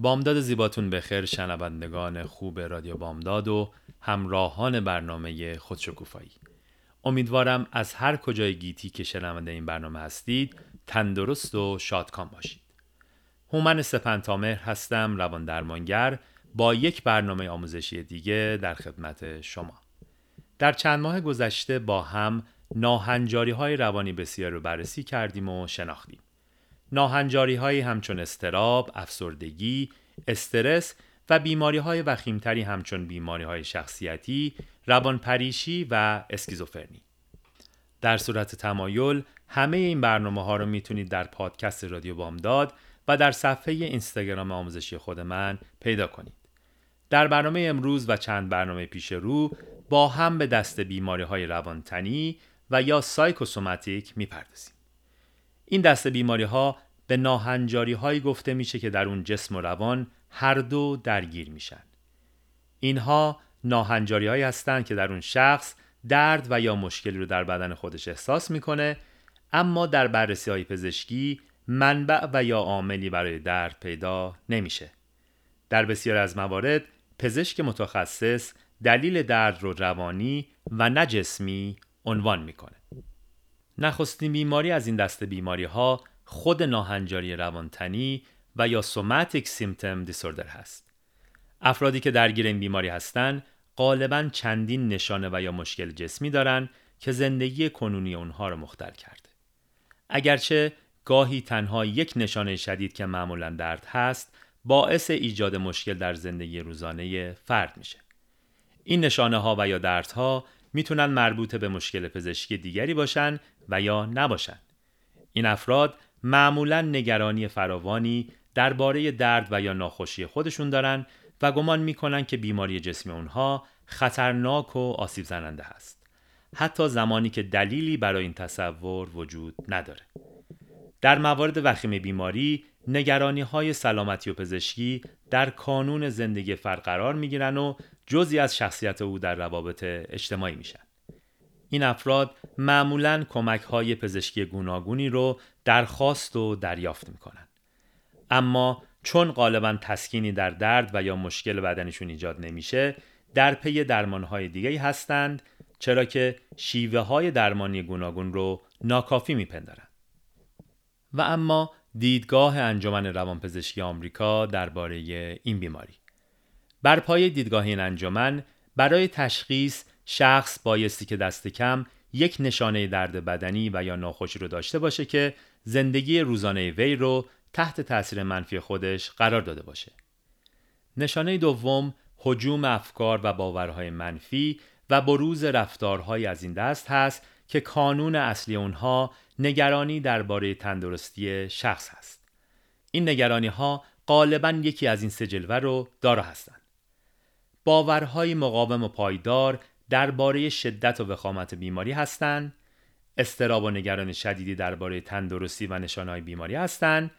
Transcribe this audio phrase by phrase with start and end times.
[0.00, 6.30] بامداد زیباتون بخیر شنوندگان خوب رادیو بامداد و همراهان برنامه خودشکوفایی.
[7.04, 12.60] امیدوارم از هر کجای گیتی که شنونده این برنامه هستید تندرست و شادکام باشید.
[13.52, 16.18] هومن سپنتامهر هستم روان درمانگر
[16.54, 19.74] با یک برنامه آموزشی دیگه در خدمت شما.
[20.58, 22.42] در چند ماه گذشته با هم
[22.74, 26.18] ناهنجاری های روانی بسیار رو بررسی کردیم و شناختیم
[26.92, 29.88] ناهنجاری های همچون استراب، افسردگی،
[30.28, 30.94] استرس
[31.30, 34.54] و بیماری های وخیمتری همچون بیماری های شخصیتی،
[34.86, 37.02] روانپریشی و اسکیزوفرنی.
[38.00, 42.72] در صورت تمایل همه این برنامه ها رو می‌تونید در پادکست رادیو بامداد
[43.08, 46.32] و در صفحه اینستاگرام آموزشی خود من پیدا کنید.
[47.10, 49.56] در برنامه امروز و چند برنامه پیش رو
[49.88, 52.38] با هم به دست بیماری های روانتنی
[52.70, 54.74] و یا سایکوسوماتیک می‌پردازیم.
[55.64, 56.76] این دسته بیماری ها
[57.06, 61.82] به ناهنجاری هایی گفته میشه که در اون جسم و روان هر دو درگیر میشن.
[62.80, 65.74] اینها ناهنجاری هایی هستند که در اون شخص
[66.08, 68.96] درد و یا مشکلی رو در بدن خودش احساس می‌کنه
[69.52, 74.90] اما در بررسی های پزشکی منبع و یا عاملی برای درد پیدا نمیشه.
[75.70, 76.82] در بسیار از موارد
[77.18, 78.52] پزشک متخصص
[78.84, 81.76] دلیل درد رو روانی و نه جسمی
[82.08, 82.76] عنوان می‌کنه.
[83.78, 88.22] نخستین بیماری از این دسته بیماری ها خود ناهنجاری روانتنی
[88.56, 90.92] و یا سوماتیک سیمتم دیسوردر هست.
[91.60, 96.70] افرادی که درگیر این بیماری هستند غالبا چندین نشانه و یا مشکل جسمی دارند
[97.00, 99.28] که زندگی کنونی اونها رو مختل کرده.
[100.08, 100.72] اگرچه
[101.04, 107.32] گاهی تنها یک نشانه شدید که معمولا درد هست باعث ایجاد مشکل در زندگی روزانه
[107.32, 107.98] فرد میشه.
[108.84, 114.06] این نشانه ها و یا دردها می‌تونن مربوط به مشکل پزشکی دیگری باشن و یا
[114.06, 114.58] نباشن.
[115.32, 121.06] این افراد معمولا نگرانی فراوانی درباره درد و یا ناخوشی خودشون دارن
[121.42, 126.06] و گمان می‌کنن که بیماری جسمی اونها خطرناک و آسیب زننده هست.
[126.56, 130.02] حتی زمانی که دلیلی برای این تصور وجود نداره.
[131.00, 137.28] در موارد وخیم بیماری نگرانی های سلامتی و پزشکی در کانون زندگی فرد قرار می
[137.28, 137.74] گیرن و
[138.06, 140.80] جزی از شخصیت او در روابط اجتماعی میشن.
[141.70, 147.48] این افراد معمولا کمک های پزشکی گوناگونی رو درخواست و دریافت می‌کنن.
[148.30, 152.96] اما چون غالبا تسکینی در درد و یا مشکل بدنشون ایجاد نمیشه
[153.34, 155.42] در پی درمان های دیگه هستند
[155.78, 159.88] چرا که شیوه های درمانی گوناگون رو ناکافی میپندارن.
[161.12, 164.96] و اما دیدگاه انجمن روانپزشکی آمریکا درباره
[165.42, 165.94] این بیماری
[166.82, 168.44] بر پای دیدگاه این انجمن
[168.76, 174.48] برای تشخیص شخص بایستی که دست کم یک نشانه درد بدنی و یا ناخوشی رو
[174.48, 175.34] داشته باشه که
[175.64, 179.92] زندگی روزانه وی رو تحت تاثیر منفی خودش قرار داده باشه.
[180.96, 184.60] نشانه دوم حجوم افکار و باورهای منفی
[184.90, 191.88] و بروز رفتارهای از این دست هست که کانون اصلی اونها نگرانی درباره تندرستی شخص
[191.88, 192.28] هست.
[192.90, 196.60] این نگرانی ها غالبا یکی از این سه جلوه رو دارا هستند.
[197.64, 202.54] باورهای مقاوم و پایدار درباره شدت و وخامت بیماری هستند،
[203.16, 207.10] استراب و نگرانی شدیدی درباره تندرستی و نشانهای بیماری هستند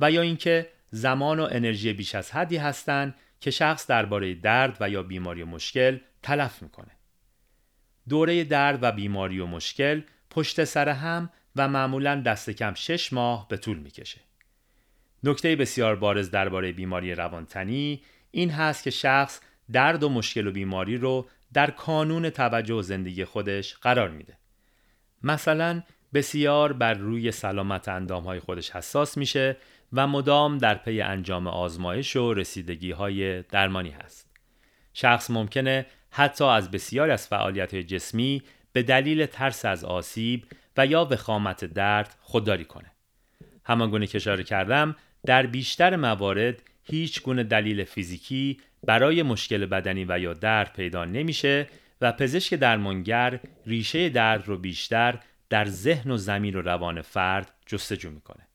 [0.00, 4.90] و یا اینکه زمان و انرژی بیش از حدی هستند که شخص درباره درد و
[4.90, 6.90] یا بیماری و مشکل تلف می‌کنه.
[8.08, 13.48] دوره درد و بیماری و مشکل پشت سر هم و معمولا دست کم شش ماه
[13.48, 14.20] به طول می‌کشه.
[15.24, 19.40] نکته بسیار بارز درباره بیماری روانتنی این هست که شخص
[19.72, 24.38] درد و مشکل و بیماری رو در کانون توجه و زندگی خودش قرار میده.
[25.22, 25.82] مثلا
[26.14, 29.56] بسیار بر روی سلامت اندامهای خودش حساس میشه
[29.92, 34.30] و مدام در پی انجام آزمایش و رسیدگی های درمانی هست.
[34.92, 38.42] شخص ممکنه حتی از بسیاری از فعالیت جسمی
[38.72, 40.44] به دلیل ترس از آسیب
[40.76, 42.92] و یا وخامت درد خودداری کنه.
[43.64, 44.96] همانگونه که اشاره کردم
[45.26, 51.66] در بیشتر موارد هیچ گونه دلیل فیزیکی برای مشکل بدنی و یا درد پیدا نمیشه
[52.00, 55.18] و پزشک درمانگر ریشه درد رو بیشتر
[55.50, 58.46] در ذهن و زمین و روان فرد جستجو می‌کنه.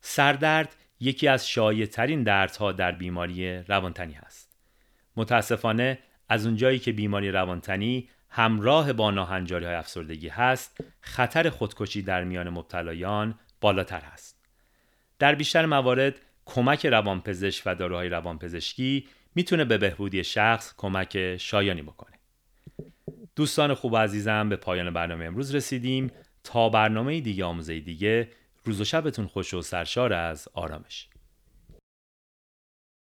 [0.00, 4.56] سردرد یکی از شایع ترین دردها در بیماری روانتنی هست.
[5.16, 5.98] متاسفانه
[6.28, 12.48] از اونجایی که بیماری روانتنی همراه با ناهنجاری های افسردگی هست، خطر خودکشی در میان
[12.48, 14.38] مبتلایان بالاتر هست.
[15.18, 22.18] در بیشتر موارد کمک روانپزشک و داروهای روانپزشکی می‌تونه به بهبودی شخص کمک شایانی بکنه.
[23.36, 26.10] دوستان خوب و عزیزم به پایان برنامه امروز رسیدیم
[26.44, 28.30] تا برنامه دیگه آموزه دیگه
[28.64, 31.08] روز و شبتون خوش و سرشار از آرامش